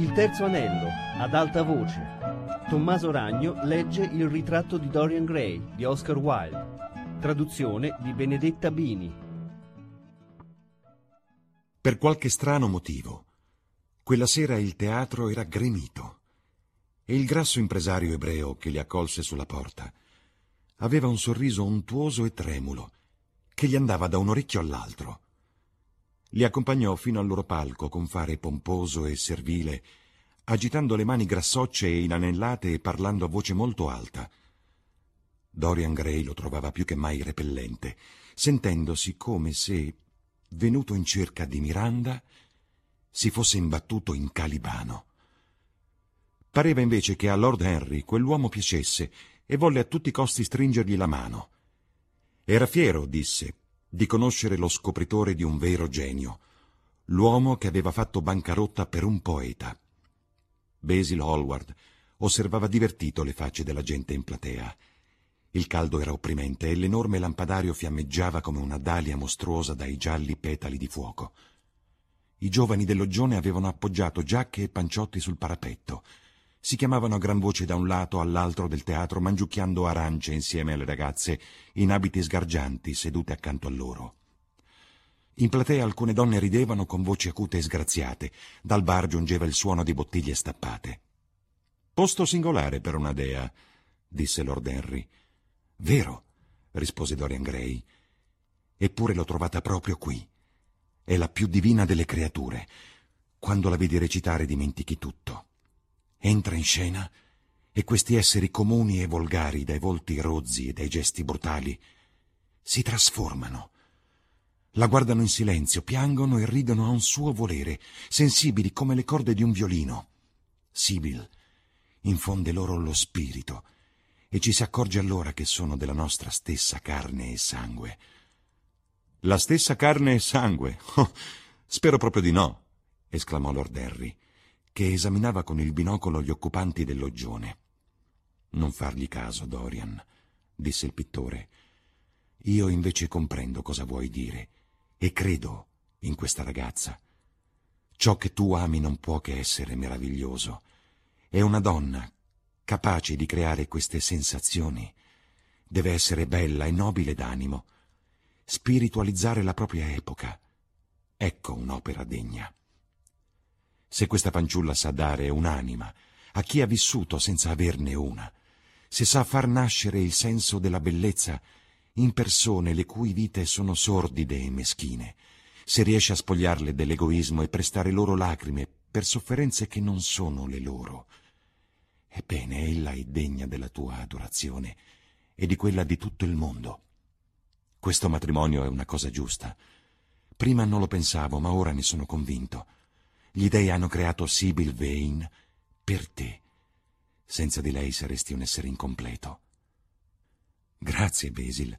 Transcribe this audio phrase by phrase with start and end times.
[0.00, 2.00] Il terzo anello, ad alta voce.
[2.70, 7.18] Tommaso Ragno legge Il ritratto di Dorian Gray di Oscar Wilde.
[7.20, 9.14] Traduzione di Benedetta Bini.
[11.78, 13.26] Per qualche strano motivo,
[14.02, 16.20] quella sera il teatro era gremito
[17.04, 19.92] e il grasso impresario ebreo che li accolse sulla porta
[20.76, 22.90] aveva un sorriso untuoso e tremulo
[23.52, 25.20] che gli andava da un orecchio all'altro.
[26.30, 29.82] Li accompagnò fino al loro palco con fare pomposo e servile,
[30.44, 34.30] agitando le mani grassocce e inanellate e parlando a voce molto alta.
[35.50, 37.96] Dorian Gray lo trovava più che mai repellente,
[38.34, 39.94] sentendosi come se,
[40.50, 42.22] venuto in cerca di Miranda,
[43.10, 45.06] si fosse imbattuto in Calibano.
[46.48, 49.10] Pareva invece che a Lord Henry quell'uomo piacesse
[49.46, 51.48] e volle a tutti i costi stringergli la mano.
[52.44, 53.54] Era fiero, disse,
[53.92, 56.38] di conoscere lo scopritore di un vero genio,
[57.06, 59.76] l'uomo che aveva fatto bancarotta per un poeta.
[60.78, 61.74] Basil Hallward
[62.18, 64.76] osservava divertito le facce della gente in platea.
[65.50, 70.78] Il caldo era opprimente e l'enorme lampadario fiammeggiava come una dalia mostruosa dai gialli petali
[70.78, 71.32] di fuoco.
[72.38, 76.04] I giovani del loggione avevano appoggiato giacche e panciotti sul parapetto.
[76.62, 80.84] Si chiamavano a gran voce da un lato all'altro del teatro, mangiucchiando arance insieme alle
[80.84, 81.40] ragazze
[81.74, 84.14] in abiti sgargianti sedute accanto a loro.
[85.40, 88.30] In platea alcune donne ridevano con voci acute e sgraziate.
[88.62, 91.00] Dal bar giungeva il suono di bottiglie stappate.
[91.94, 93.50] Posto singolare per una dea,
[94.06, 95.08] disse Lord Henry.
[95.76, 96.24] Vero,
[96.72, 97.82] rispose Dorian Gray.
[98.76, 100.28] Eppure l'ho trovata proprio qui.
[101.02, 102.68] È la più divina delle creature.
[103.38, 105.46] Quando la vedi recitare dimentichi tutto.
[106.22, 107.10] Entra in scena
[107.72, 111.78] e questi esseri comuni e volgari, dai volti rozzi e dai gesti brutali,
[112.60, 113.70] si trasformano.
[114.72, 119.32] La guardano in silenzio, piangono e ridono a un suo volere, sensibili come le corde
[119.32, 120.08] di un violino.
[120.70, 121.26] Sibyl
[122.02, 123.64] infonde loro lo spirito
[124.28, 127.98] e ci si accorge allora che sono della nostra stessa carne e sangue.
[129.20, 130.78] La stessa carne e sangue?
[130.96, 131.10] Oh,
[131.66, 132.64] spero proprio di no,
[133.08, 134.14] esclamò Lord Henry
[134.72, 137.58] che esaminava con il binocolo gli occupanti del loggione.
[138.50, 140.02] Non fargli caso, Dorian,
[140.54, 141.48] disse il pittore.
[142.44, 144.48] Io invece comprendo cosa vuoi dire
[144.96, 145.66] e credo
[146.00, 146.98] in questa ragazza.
[147.92, 150.62] Ciò che tu ami non può che essere meraviglioso.
[151.28, 152.10] È una donna
[152.64, 154.92] capace di creare queste sensazioni.
[155.66, 157.64] Deve essere bella e nobile d'animo.
[158.44, 160.38] Spiritualizzare la propria epoca.
[161.16, 162.52] Ecco un'opera degna.
[163.92, 165.92] Se questa fanciulla sa dare un'anima
[166.34, 168.32] a chi ha vissuto senza averne una,
[168.88, 171.40] se sa far nascere il senso della bellezza
[171.94, 175.16] in persone le cui vite sono sordide e meschine,
[175.64, 180.60] se riesce a spogliarle dell'egoismo e prestare loro lacrime per sofferenze che non sono le
[180.60, 181.06] loro,
[182.08, 184.76] ebbene ella è degna della tua adorazione
[185.34, 186.82] e di quella di tutto il mondo.
[187.80, 189.56] Questo matrimonio è una cosa giusta.
[190.36, 192.66] Prima non lo pensavo, ma ora ne sono convinto.
[193.32, 195.30] Gli dei hanno creato Sibyl Vane
[195.84, 196.40] per te.
[197.24, 199.40] Senza di lei saresti un essere incompleto.
[200.78, 201.76] Grazie, Basil,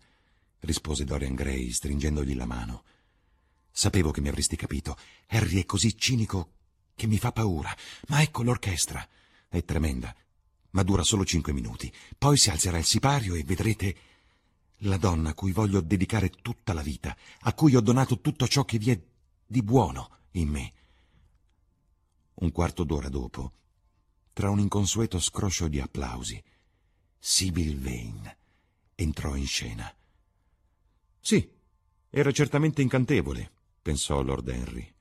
[0.60, 2.84] rispose Dorian Gray, stringendogli la mano.
[3.70, 4.98] Sapevo che mi avresti capito.
[5.28, 6.54] Harry è così cinico
[6.96, 7.76] che mi fa paura.
[8.08, 9.06] Ma ecco l'orchestra.
[9.50, 10.16] È tremenda,
[10.72, 11.92] ma dura solo cinque minuti.
[12.18, 13.96] Poi si alzerà il sipario e vedrete
[14.84, 18.64] la donna a cui voglio dedicare tutta la vita, a cui ho donato tutto ciò
[18.64, 19.02] che vi è
[19.46, 20.74] di buono in me.
[22.36, 23.54] Un quarto d'ora dopo,
[24.34, 26.42] tra un inconsueto scroscio di applausi,
[27.20, 28.38] Sibyl Vane
[28.96, 29.94] entrò in scena.
[31.20, 31.50] Sì,
[32.10, 34.94] era certamente incantevole, pensò Lord Henry.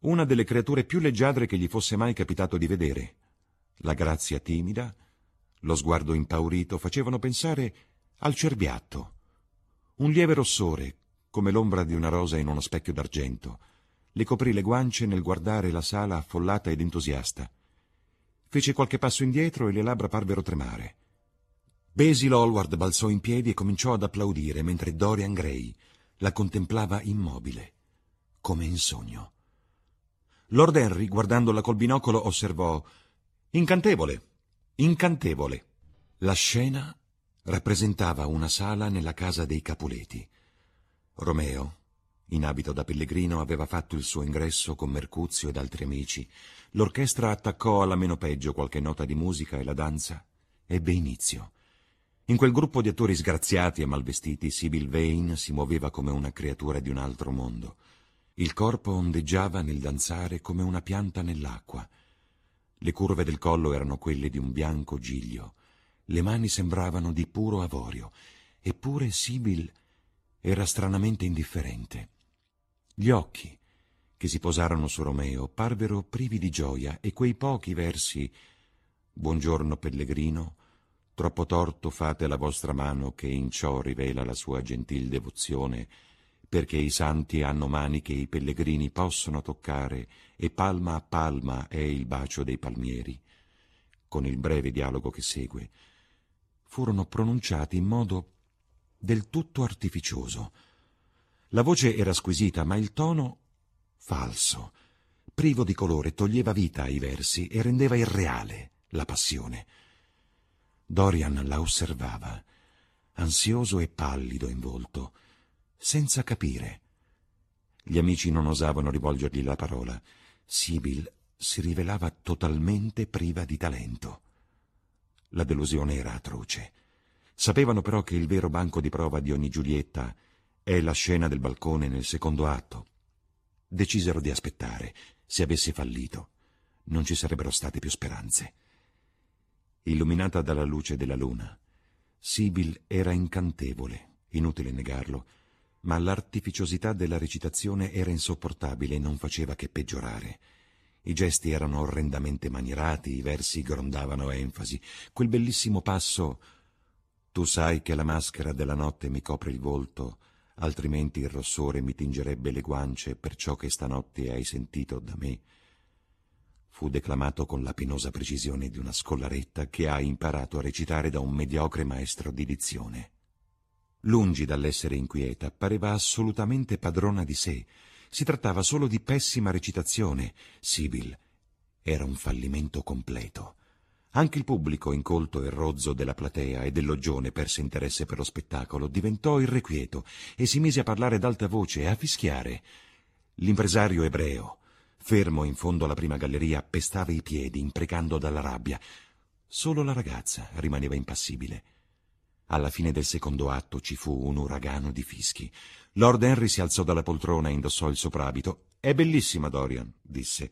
[0.00, 3.16] Una delle creature più leggiadre che gli fosse mai capitato di vedere.
[3.82, 4.94] La grazia timida,
[5.60, 7.74] lo sguardo impaurito facevano pensare
[8.18, 9.14] al cerbiatto.
[9.96, 10.96] Un lieve rossore,
[11.30, 13.58] come l'ombra di una rosa in uno specchio d'argento,
[14.18, 17.48] le coprì le guance nel guardare la sala affollata ed entusiasta.
[18.48, 20.96] Fece qualche passo indietro e le labbra parvero tremare.
[21.92, 25.72] Basil Hallward balzò in piedi e cominciò ad applaudire mentre Dorian Gray
[26.16, 27.74] la contemplava immobile,
[28.40, 29.32] come in sogno.
[30.48, 32.82] Lord Henry, guardandola col binocolo, osservò
[33.50, 34.22] Incantevole,
[34.74, 35.66] incantevole.
[36.18, 36.92] La scena
[37.44, 40.28] rappresentava una sala nella casa dei Capuleti.
[41.14, 41.77] Romeo,
[42.28, 46.28] in abito da pellegrino, aveva fatto il suo ingresso con Mercuzio ed altri amici.
[46.72, 50.24] L'orchestra attaccò alla meno peggio qualche nota di musica e la danza
[50.66, 51.52] ebbe inizio.
[52.26, 56.78] In quel gruppo di attori sgraziati e malvestiti, Sibyl Vane si muoveva come una creatura
[56.78, 57.76] di un altro mondo.
[58.34, 61.88] Il corpo ondeggiava nel danzare come una pianta nell'acqua.
[62.80, 65.54] Le curve del collo erano quelle di un bianco giglio,
[66.10, 68.12] le mani sembravano di puro avorio,
[68.60, 69.70] eppure Sibyl
[70.40, 72.08] era stranamente indifferente.
[73.00, 73.56] Gli occhi,
[74.16, 78.28] che si posarono su Romeo, parvero privi di gioia e quei pochi versi
[79.12, 80.56] Buongiorno pellegrino,
[81.14, 85.86] troppo torto fate la vostra mano che in ciò rivela la sua gentil devozione,
[86.48, 91.78] perché i santi hanno mani che i pellegrini possono toccare e palma a palma è
[91.78, 93.16] il bacio dei palmieri.
[94.08, 95.70] Con il breve dialogo che segue,
[96.64, 98.32] furono pronunciati in modo
[98.98, 100.50] del tutto artificioso.
[101.52, 103.38] La voce era squisita, ma il tono
[103.96, 104.72] falso,
[105.32, 109.66] privo di colore, toglieva vita ai versi e rendeva irreale la passione.
[110.84, 112.42] Dorian la osservava,
[113.14, 115.12] ansioso e pallido in volto,
[115.76, 116.80] senza capire.
[117.82, 120.00] Gli amici non osavano rivolgergli la parola.
[120.44, 124.20] Sibyl si rivelava totalmente priva di talento.
[125.30, 126.72] La delusione era atroce.
[127.34, 130.14] Sapevano però che il vero banco di prova di ogni Giulietta
[130.68, 132.88] è la scena del balcone nel secondo atto.
[133.66, 134.94] Decisero di aspettare.
[135.24, 136.28] Se avesse fallito,
[136.88, 138.52] non ci sarebbero state più speranze.
[139.84, 141.58] Illuminata dalla luce della luna,
[142.18, 145.24] Sibyl era incantevole, inutile negarlo,
[145.80, 150.38] ma l'artificiosità della recitazione era insopportabile e non faceva che peggiorare.
[151.04, 154.78] I gesti erano orrendamente manierati, i versi grondavano enfasi.
[155.14, 156.42] Quel bellissimo passo
[157.32, 160.18] Tu sai che la maschera della notte mi copre il volto,
[160.58, 165.40] altrimenti il rossore mi tingerebbe le guance per ciò che stanotte hai sentito da me.
[166.68, 171.20] Fu declamato con la penosa precisione di una scollaretta che ha imparato a recitare da
[171.20, 173.10] un mediocre maestro di dizione.
[174.02, 177.66] Lungi dall'essere inquieta, pareva assolutamente padrona di sé.
[178.08, 180.34] Si trattava solo di pessima recitazione.
[180.60, 181.18] Sibyl
[181.82, 183.56] era un fallimento completo.
[184.12, 188.24] Anche il pubblico, incolto e rozzo della platea e del loggione perse interesse per lo
[188.24, 192.62] spettacolo, diventò irrequieto e si mise a parlare ad alta voce e a fischiare.
[193.34, 194.58] L'impresario ebreo,
[194.96, 198.80] fermo in fondo alla prima galleria, pestava i piedi, imprecando dalla rabbia.
[199.46, 201.62] Solo la ragazza rimaneva impassibile.
[202.46, 205.52] Alla fine del secondo atto ci fu un uragano di fischi.
[205.92, 208.68] Lord Henry si alzò dalla poltrona e indossò il soprabito.
[208.80, 210.50] È bellissima, Dorian, disse,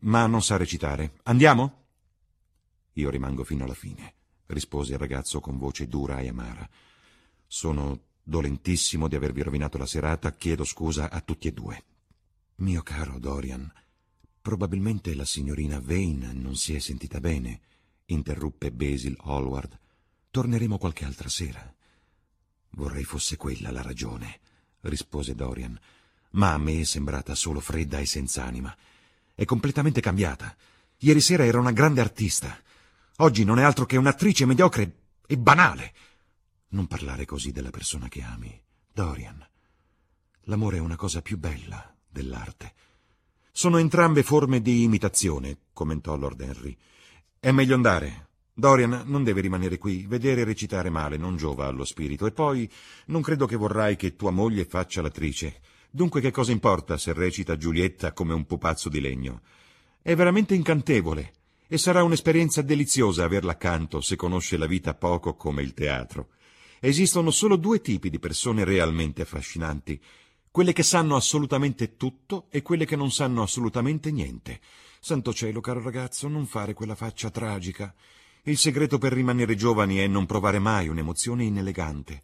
[0.00, 1.20] ma non sa recitare.
[1.22, 1.85] Andiamo?
[2.96, 4.12] Io rimango fino alla fine,
[4.46, 6.68] rispose il ragazzo con voce dura e amara.
[7.46, 11.84] Sono dolentissimo di avervi rovinato la serata, chiedo scusa a tutti e due.
[12.56, 13.72] Mio caro Dorian,
[14.40, 17.60] probabilmente la signorina Vane non si è sentita bene,
[18.06, 19.78] interruppe Basil Hallward
[20.36, 21.74] Torneremo qualche altra sera.
[22.72, 24.40] Vorrei fosse quella la ragione,
[24.82, 25.80] rispose Dorian,
[26.32, 28.76] ma a me è sembrata solo fredda e senza anima.
[29.34, 30.54] È completamente cambiata.
[30.98, 32.54] Ieri sera era una grande artista.
[33.20, 35.94] Oggi non è altro che un'attrice mediocre e banale.
[36.68, 38.60] Non parlare così della persona che ami,
[38.92, 39.42] Dorian.
[40.42, 42.74] L'amore è una cosa più bella dell'arte.
[43.50, 46.76] Sono entrambe forme di imitazione, commentò Lord Henry.
[47.40, 48.28] È meglio andare.
[48.52, 50.04] Dorian non deve rimanere qui.
[50.06, 52.26] Vedere recitare male non giova allo spirito.
[52.26, 52.70] E poi
[53.06, 55.62] non credo che vorrai che tua moglie faccia l'attrice.
[55.90, 59.40] Dunque che cosa importa se recita Giulietta come un pupazzo di legno?
[60.02, 61.32] È veramente incantevole
[61.68, 66.28] e sarà un'esperienza deliziosa averla accanto se conosce la vita poco come il teatro.
[66.80, 70.00] Esistono solo due tipi di persone realmente affascinanti,
[70.50, 74.60] quelle che sanno assolutamente tutto e quelle che non sanno assolutamente niente.
[75.00, 77.94] Santo cielo, caro ragazzo, non fare quella faccia tragica.
[78.44, 82.22] Il segreto per rimanere giovani è non provare mai un'emozione inelegante.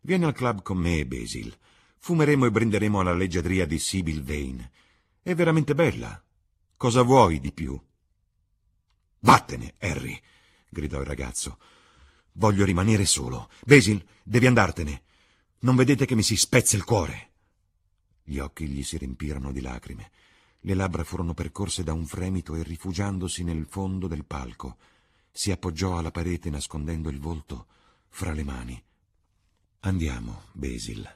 [0.00, 1.56] Vieni al club con me, Basil.
[1.98, 4.70] Fumeremo e brinderemo alla leggiadria di Sibyl Vane.
[5.22, 6.20] È veramente bella.
[6.76, 7.80] Cosa vuoi di più?
[9.24, 10.20] Vattene, Harry,
[10.68, 11.58] gridò il ragazzo.
[12.32, 13.50] Voglio rimanere solo.
[13.64, 15.02] Basil, devi andartene.
[15.60, 17.30] Non vedete che mi si spezza il cuore?
[18.24, 20.10] Gli occhi gli si riempirono di lacrime.
[20.60, 24.76] Le labbra furono percorse da un fremito e rifugiandosi nel fondo del palco
[25.30, 27.66] si appoggiò alla parete nascondendo il volto
[28.08, 28.82] fra le mani.
[29.80, 31.08] Andiamo, Basil,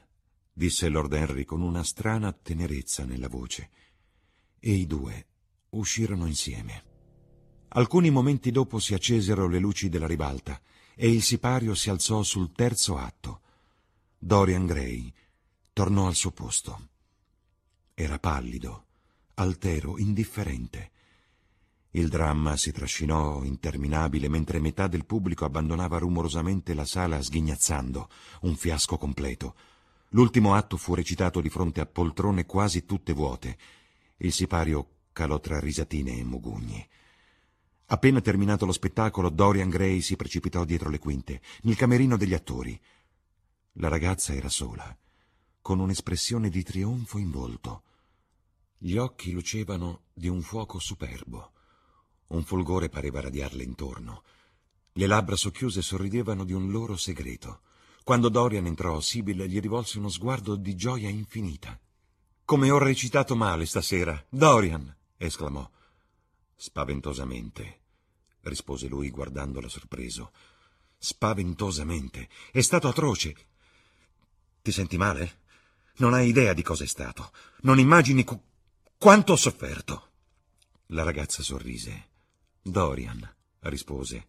[0.51, 3.69] disse Lord Henry con una strana tenerezza nella voce.
[4.59, 5.25] E i due
[5.69, 6.95] uscirono insieme.
[7.77, 10.59] Alcuni momenti dopo si accesero le luci della ribalta
[10.95, 13.41] e il sipario si alzò sul terzo atto.
[14.17, 15.13] Dorian Gray
[15.73, 16.89] tornò al suo posto.
[17.93, 18.85] Era pallido,
[19.35, 20.91] altero, indifferente
[21.97, 28.09] il dramma si trascinò interminabile mentre metà del pubblico abbandonava rumorosamente la sala sghignazzando,
[28.41, 29.55] un fiasco completo.
[30.09, 33.57] L'ultimo atto fu recitato di fronte a poltrone quasi tutte vuote.
[34.17, 36.87] Il sipario calò tra risatine e mugugni.
[37.89, 42.77] Appena terminato lo spettacolo, Dorian Gray si precipitò dietro le quinte, nel camerino degli attori.
[43.73, 44.95] La ragazza era sola,
[45.61, 47.83] con un'espressione di trionfo in volto.
[48.77, 51.51] Gli occhi lucevano di un fuoco superbo.
[52.27, 54.23] Un fulgore pareva radiarle intorno.
[54.91, 57.61] Le labbra socchiuse sorridevano di un loro segreto.
[58.03, 61.79] Quando Dorian entrò, Sibyl gli rivolse uno sguardo di gioia infinita.
[62.43, 64.93] Come ho recitato male stasera, Dorian!
[65.15, 65.69] esclamò.
[66.59, 67.81] Spaventosamente,
[68.41, 70.31] rispose lui guardandola sorpreso.
[70.97, 72.27] Spaventosamente.
[72.51, 73.35] È stato atroce.
[74.63, 75.41] Ti senti male?
[75.97, 77.31] Non hai idea di cosa è stato.
[77.61, 78.41] Non immagini qu-
[78.97, 80.09] quanto ho sofferto.
[80.87, 82.09] La ragazza sorrise.
[82.63, 84.27] Dorian, rispose,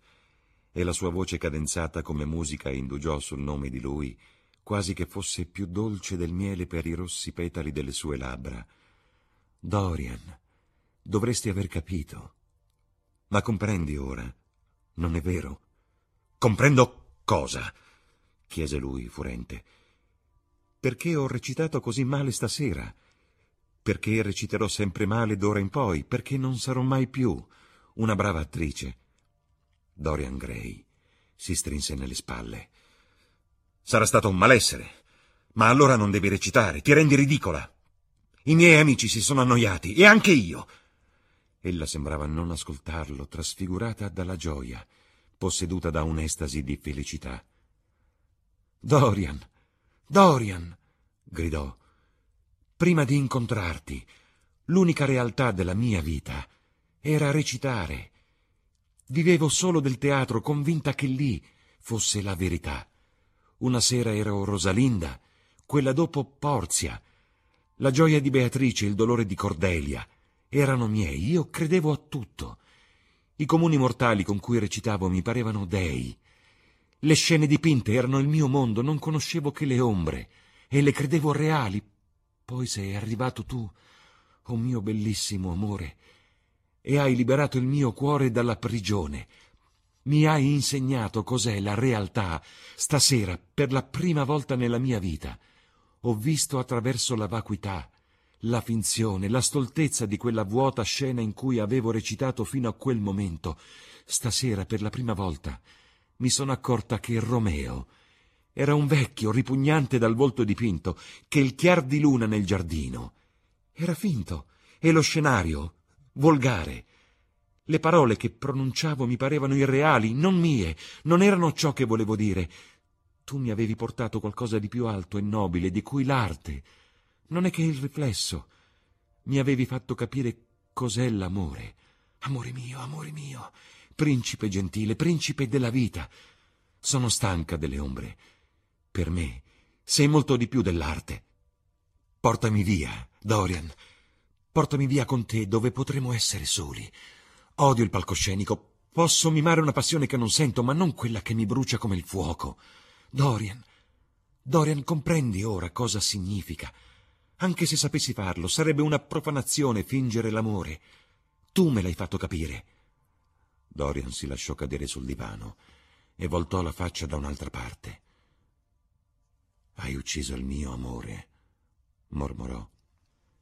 [0.71, 4.17] e la sua voce cadenzata come musica indugiò sul nome di lui,
[4.63, 8.65] quasi che fosse più dolce del miele per i rossi petali delle sue labbra.
[9.59, 10.39] Dorian,
[11.09, 12.35] Dovresti aver capito.
[13.29, 14.31] Ma comprendi ora,
[14.97, 15.61] non è vero?
[16.37, 17.73] Comprendo cosa?
[18.47, 19.65] chiese lui, furente.
[20.79, 22.95] Perché ho recitato così male stasera?
[23.81, 26.05] Perché reciterò sempre male d'ora in poi?
[26.05, 27.43] Perché non sarò mai più
[27.95, 28.99] una brava attrice?
[29.95, 30.85] Dorian Gray
[31.35, 32.69] si strinse nelle spalle.
[33.81, 35.05] Sarà stato un malessere.
[35.55, 37.67] Ma allora non devi recitare, ti rendi ridicola.
[38.43, 40.67] I miei amici si sono annoiati, e anche io.
[41.61, 44.87] Ella sembrava non ascoltarlo, trasfigurata dalla gioia,
[45.37, 47.45] posseduta da un'estasi di felicità.
[48.81, 49.41] Dorian,
[50.07, 50.77] Dorian,
[51.25, 51.77] gridò,
[52.77, 54.07] prima di incontrarti,
[54.67, 56.47] l'unica realtà della mia vita
[57.01, 58.13] era recitare.
[59.07, 61.45] Vivevo solo del teatro, convinta che lì
[61.81, 62.89] fosse la verità.
[63.59, 65.21] Una sera ero Rosalinda,
[65.67, 67.01] quella dopo Porzia.
[67.77, 70.07] La gioia di Beatrice, il dolore di Cordelia,
[70.49, 72.59] erano miei, io credevo a tutto.
[73.37, 76.17] I comuni mortali con cui recitavo mi parevano dei.
[77.01, 80.29] Le scene dipinte erano il mio mondo, non conoscevo che le ombre,
[80.69, 81.83] e le credevo reali.
[82.45, 83.71] Poi sei arrivato tu,
[84.43, 85.97] oh mio bellissimo amore,
[86.81, 89.29] e hai liberato il mio cuore dalla prigione.
[90.03, 92.43] Mi hai insegnato cos'è la realtà.
[92.75, 95.39] Stasera, per la prima volta nella mia vita,
[96.01, 97.89] ho visto attraverso la vacuità
[98.43, 103.01] la finzione, la stoltezza di quella vuota scena in cui avevo recitato fino a quel
[103.01, 103.59] momento.
[104.05, 105.61] Stasera, per la prima volta,
[106.17, 107.87] mi sono accorta che Romeo
[108.53, 113.13] era un vecchio ripugnante dal volto dipinto, che il chiar di luna nel giardino
[113.73, 114.47] era finto
[114.79, 115.75] e lo scenario
[116.15, 116.85] volgare.
[117.65, 122.51] Le parole che pronunciavo mi parevano irreali, non mie, non erano ciò che volevo dire.
[123.23, 126.63] Tu mi avevi portato qualcosa di più alto e nobile, di cui l'arte
[127.29, 128.49] non è che il riflesso.
[129.25, 131.75] Mi avevi fatto capire cos'è l'amore.
[132.21, 133.53] Amore mio, amore mio,
[133.95, 136.09] principe gentile, principe della vita.
[136.81, 138.17] Sono stanca delle ombre.
[138.91, 139.43] Per me
[139.85, 141.25] sei molto di più dell'arte.
[142.21, 143.71] Portami via, Dorian.
[144.51, 146.91] Portami via con te dove potremo essere soli.
[147.57, 148.73] Odio il palcoscenico.
[148.91, 152.03] Posso mimare una passione che non sento, ma non quella che mi brucia come il
[152.03, 152.59] fuoco.
[153.11, 153.63] Dorian,
[154.43, 156.73] Dorian, comprendi ora cosa significa
[157.41, 160.81] anche se sapessi farlo, sarebbe una profanazione fingere l'amore.
[161.53, 162.65] Tu me l'hai fatto capire.
[163.69, 165.57] Dorian si lasciò cadere sul divano
[166.17, 168.03] e voltò la faccia da un'altra parte.
[169.75, 171.29] Hai ucciso il mio amore,
[172.09, 172.69] mormorò.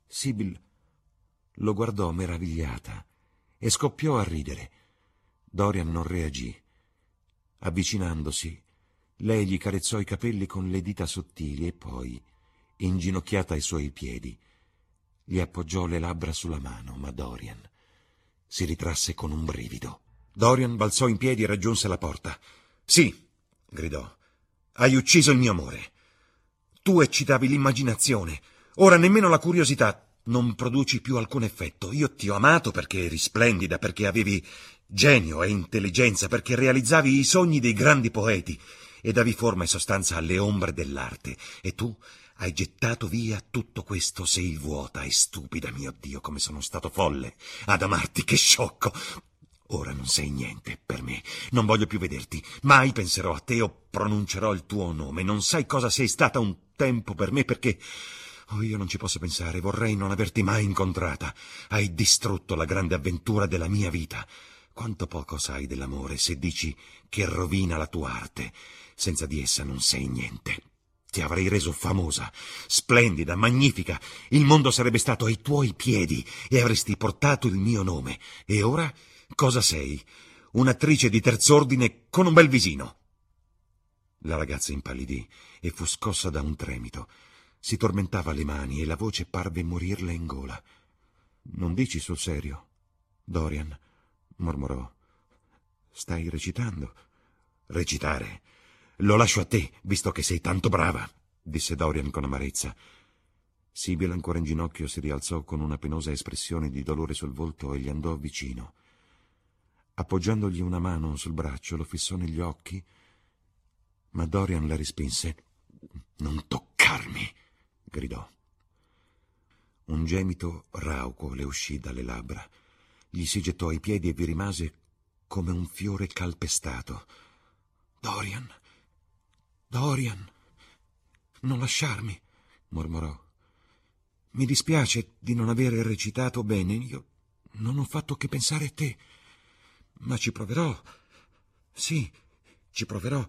[0.06, 0.60] Sibyl
[1.60, 3.06] lo guardò meravigliata
[3.56, 4.70] e scoppiò a ridere.
[5.42, 6.54] Dorian non reagì.
[7.60, 8.62] Avvicinandosi,
[9.20, 12.22] lei gli carezzò i capelli con le dita sottili e poi
[12.76, 14.38] inginocchiata ai suoi piedi.
[15.24, 17.60] Gli appoggiò le labbra sulla mano, ma Dorian
[18.46, 20.00] si ritrasse con un brivido.
[20.32, 22.38] Dorian balzò in piedi e raggiunse la porta.
[22.84, 23.28] Sì,
[23.68, 24.16] gridò,
[24.74, 25.92] hai ucciso il mio amore.
[26.82, 28.40] Tu eccitavi l'immaginazione,
[28.76, 30.00] ora nemmeno la curiosità.
[30.24, 31.92] Non produci più alcun effetto.
[31.92, 34.44] Io ti ho amato perché eri splendida, perché avevi
[34.86, 38.58] genio e intelligenza, perché realizzavi i sogni dei grandi poeti
[39.00, 41.36] e davi forma e sostanza alle ombre dell'arte.
[41.60, 41.96] E tu
[42.36, 47.36] hai gettato via tutto questo, sei vuota e stupida, mio Dio, come sono stato folle
[47.66, 48.92] ad amarti, che sciocco.
[49.70, 53.86] Ora non sei niente per me, non voglio più vederti, mai penserò a te o
[53.90, 57.78] pronuncerò il tuo nome, non sai cosa sei stata un tempo per me perché...
[58.50, 61.34] Oh, io non ci posso pensare, vorrei non averti mai incontrata.
[61.70, 64.24] Hai distrutto la grande avventura della mia vita.
[64.72, 66.76] Quanto poco sai dell'amore se dici
[67.08, 68.52] che rovina la tua arte.
[68.94, 70.75] Senza di essa non sei niente.
[71.16, 72.30] Ti avrei reso famosa,
[72.66, 73.98] splendida, magnifica.
[74.28, 78.20] Il mondo sarebbe stato ai tuoi piedi e avresti portato il mio nome.
[78.44, 78.92] E ora
[79.34, 80.02] Cosa sei?
[80.52, 82.98] Un'attrice di terz'ordine con un bel visino.
[84.20, 85.26] La ragazza impallidì
[85.60, 87.08] e fu scossa da un tremito.
[87.58, 90.62] Si tormentava le mani e la voce parve morirle in gola.
[91.54, 92.66] Non dici sul serio?
[93.24, 93.74] Dorian
[94.36, 94.86] mormorò.
[95.90, 96.94] Stai recitando?
[97.68, 98.42] Recitare?
[99.00, 101.06] Lo lascio a te, visto che sei tanto brava,
[101.42, 102.74] disse Dorian con amarezza.
[103.70, 107.78] Sibyl, ancora in ginocchio, si rialzò con una penosa espressione di dolore sul volto e
[107.78, 108.72] gli andò vicino.
[109.92, 112.82] Appoggiandogli una mano sul braccio, lo fissò negli occhi,
[114.12, 115.36] ma Dorian la respinse.
[116.16, 117.34] Non toccarmi!
[117.84, 118.26] gridò.
[119.86, 122.48] Un gemito rauco le uscì dalle labbra.
[123.10, 124.74] Gli si gettò ai piedi e vi rimase
[125.26, 127.06] come un fiore calpestato.
[128.00, 128.50] Dorian,
[129.68, 130.30] Dorian,
[131.40, 132.18] non lasciarmi,
[132.68, 133.24] mormorò.
[134.32, 136.74] Mi dispiace di non avere recitato bene.
[136.74, 137.04] Io
[137.52, 138.96] non ho fatto che pensare a te.
[140.00, 140.78] Ma ci proverò.
[141.72, 142.10] Sì,
[142.70, 143.26] ci proverò.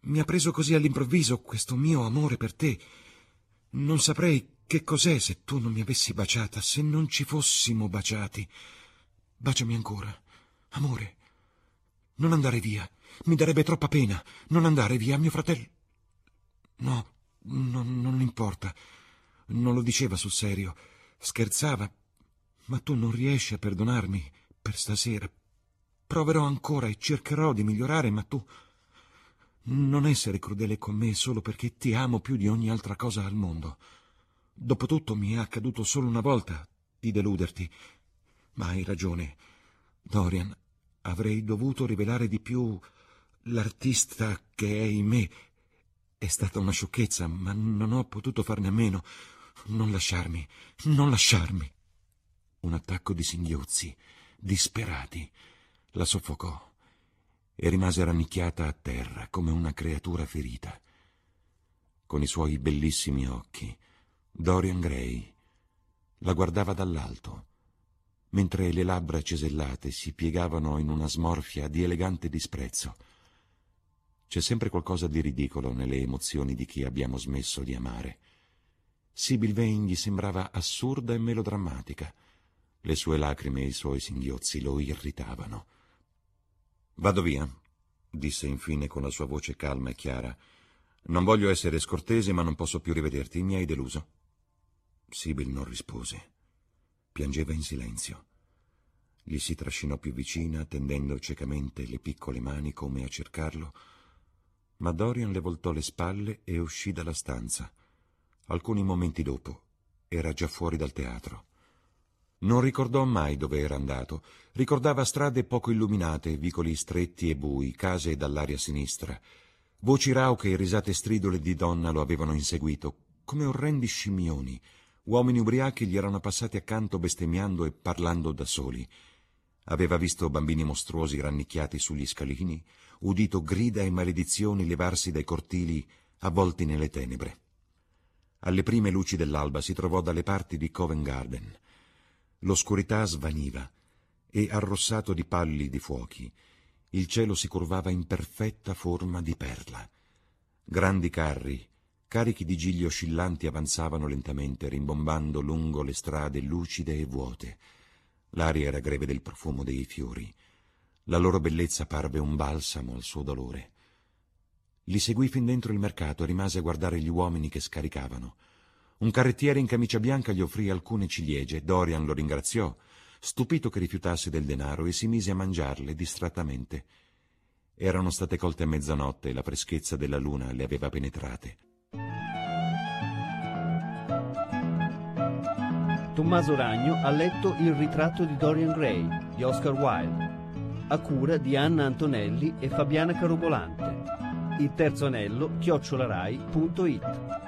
[0.00, 2.80] Mi ha preso così all'improvviso questo mio amore per te.
[3.70, 8.48] Non saprei che cos'è se tu non mi avessi baciata, se non ci fossimo baciati.
[9.36, 10.22] Baciami ancora,
[10.70, 11.16] amore.
[12.16, 12.88] Non andare via.
[13.24, 15.66] Mi darebbe troppa pena non andare via, mio fratello.
[16.76, 17.06] No,
[17.42, 18.74] no non importa.
[19.46, 20.74] Non lo diceva sul serio.
[21.18, 21.90] Scherzava.
[22.66, 25.30] Ma tu non riesci a perdonarmi per stasera.
[26.06, 28.42] Proverò ancora e cercherò di migliorare, ma tu
[29.70, 33.34] non essere crudele con me solo perché ti amo più di ogni altra cosa al
[33.34, 33.76] mondo.
[34.54, 36.66] Dopotutto mi è accaduto solo una volta
[36.98, 37.70] di deluderti.
[38.54, 39.36] Ma hai ragione,
[40.02, 40.54] Dorian.
[41.02, 42.78] Avrei dovuto rivelare di più
[43.48, 45.30] l'artista che è in me.
[46.16, 49.02] È stata una sciocchezza, ma non ho potuto farne a meno.
[49.66, 50.46] Non lasciarmi,
[50.84, 51.72] non lasciarmi.
[52.60, 53.94] Un attacco di singhiozzi,
[54.36, 55.30] disperati,
[55.92, 56.66] la soffocò
[57.54, 60.80] e rimase rannicchiata a terra come una creatura ferita.
[62.06, 63.76] Con i suoi bellissimi occhi,
[64.30, 65.34] Dorian Gray
[66.18, 67.46] la guardava dall'alto,
[68.30, 72.94] mentre le labbra cesellate si piegavano in una smorfia di elegante disprezzo.
[74.28, 78.18] C'è sempre qualcosa di ridicolo nelle emozioni di chi abbiamo smesso di amare.
[79.10, 82.14] Sibyl Vane gli sembrava assurda e melodrammatica.
[82.82, 85.66] Le sue lacrime e i suoi singhiozzi lo irritavano.
[86.96, 87.48] Vado via,
[88.10, 90.36] disse infine con la sua voce calma e chiara.
[91.04, 93.42] Non voglio essere scortese, ma non posso più rivederti.
[93.42, 94.08] Mi hai deluso.
[95.08, 96.32] Sibyl non rispose.
[97.12, 98.26] Piangeva in silenzio.
[99.22, 103.72] Gli si trascinò più vicina, tendendo ciecamente le piccole mani come a cercarlo,
[104.78, 107.70] ma Dorian le voltò le spalle e uscì dalla stanza.
[108.46, 109.62] Alcuni momenti dopo
[110.08, 111.44] era già fuori dal teatro.
[112.40, 114.22] Non ricordò mai dove era andato.
[114.52, 119.18] Ricordava strade poco illuminate, vicoli stretti e bui, case dall'aria sinistra.
[119.80, 124.60] Voci rauche e risate stridole di donna lo avevano inseguito, come orrendi scimmioni.
[125.04, 128.86] Uomini ubriachi gli erano passati accanto bestemmiando e parlando da soli.
[129.64, 132.62] Aveva visto bambini mostruosi rannicchiati sugli scalini,
[133.00, 135.86] udito grida e maledizioni levarsi dai cortili
[136.18, 137.38] avvolti nelle tenebre.
[138.40, 141.58] Alle prime luci dell'alba si trovò dalle parti di Covent Garden.
[142.40, 143.68] L'oscurità svaniva
[144.30, 146.30] e, arrossato di pallidi fuochi,
[146.90, 149.88] il cielo si curvava in perfetta forma di perla.
[150.64, 151.66] Grandi carri,
[152.06, 157.58] carichi di gigli oscillanti, avanzavano lentamente, rimbombando lungo le strade lucide e vuote.
[158.30, 160.32] L'aria era greve del profumo dei fiori.
[161.10, 163.70] La loro bellezza parve un balsamo al suo dolore.
[164.84, 168.36] Li seguì fin dentro il mercato e rimase a guardare gli uomini che scaricavano.
[168.98, 171.62] Un carrettiere in camicia bianca gli offrì alcune ciliegie.
[171.62, 172.76] Dorian lo ringraziò,
[173.20, 176.84] stupito che rifiutasse del denaro, e si mise a mangiarle distrattamente.
[177.74, 181.58] Erano state colte a mezzanotte e la freschezza della luna le aveva penetrate.
[186.14, 190.27] Tommaso Ragno ha letto Il ritratto di Dorian Gray di Oscar Wilde,
[190.88, 194.04] a cura di Anna Antonelli e Fabiana Carobolante.
[194.58, 197.47] Il terzo anello chiocciolarai.it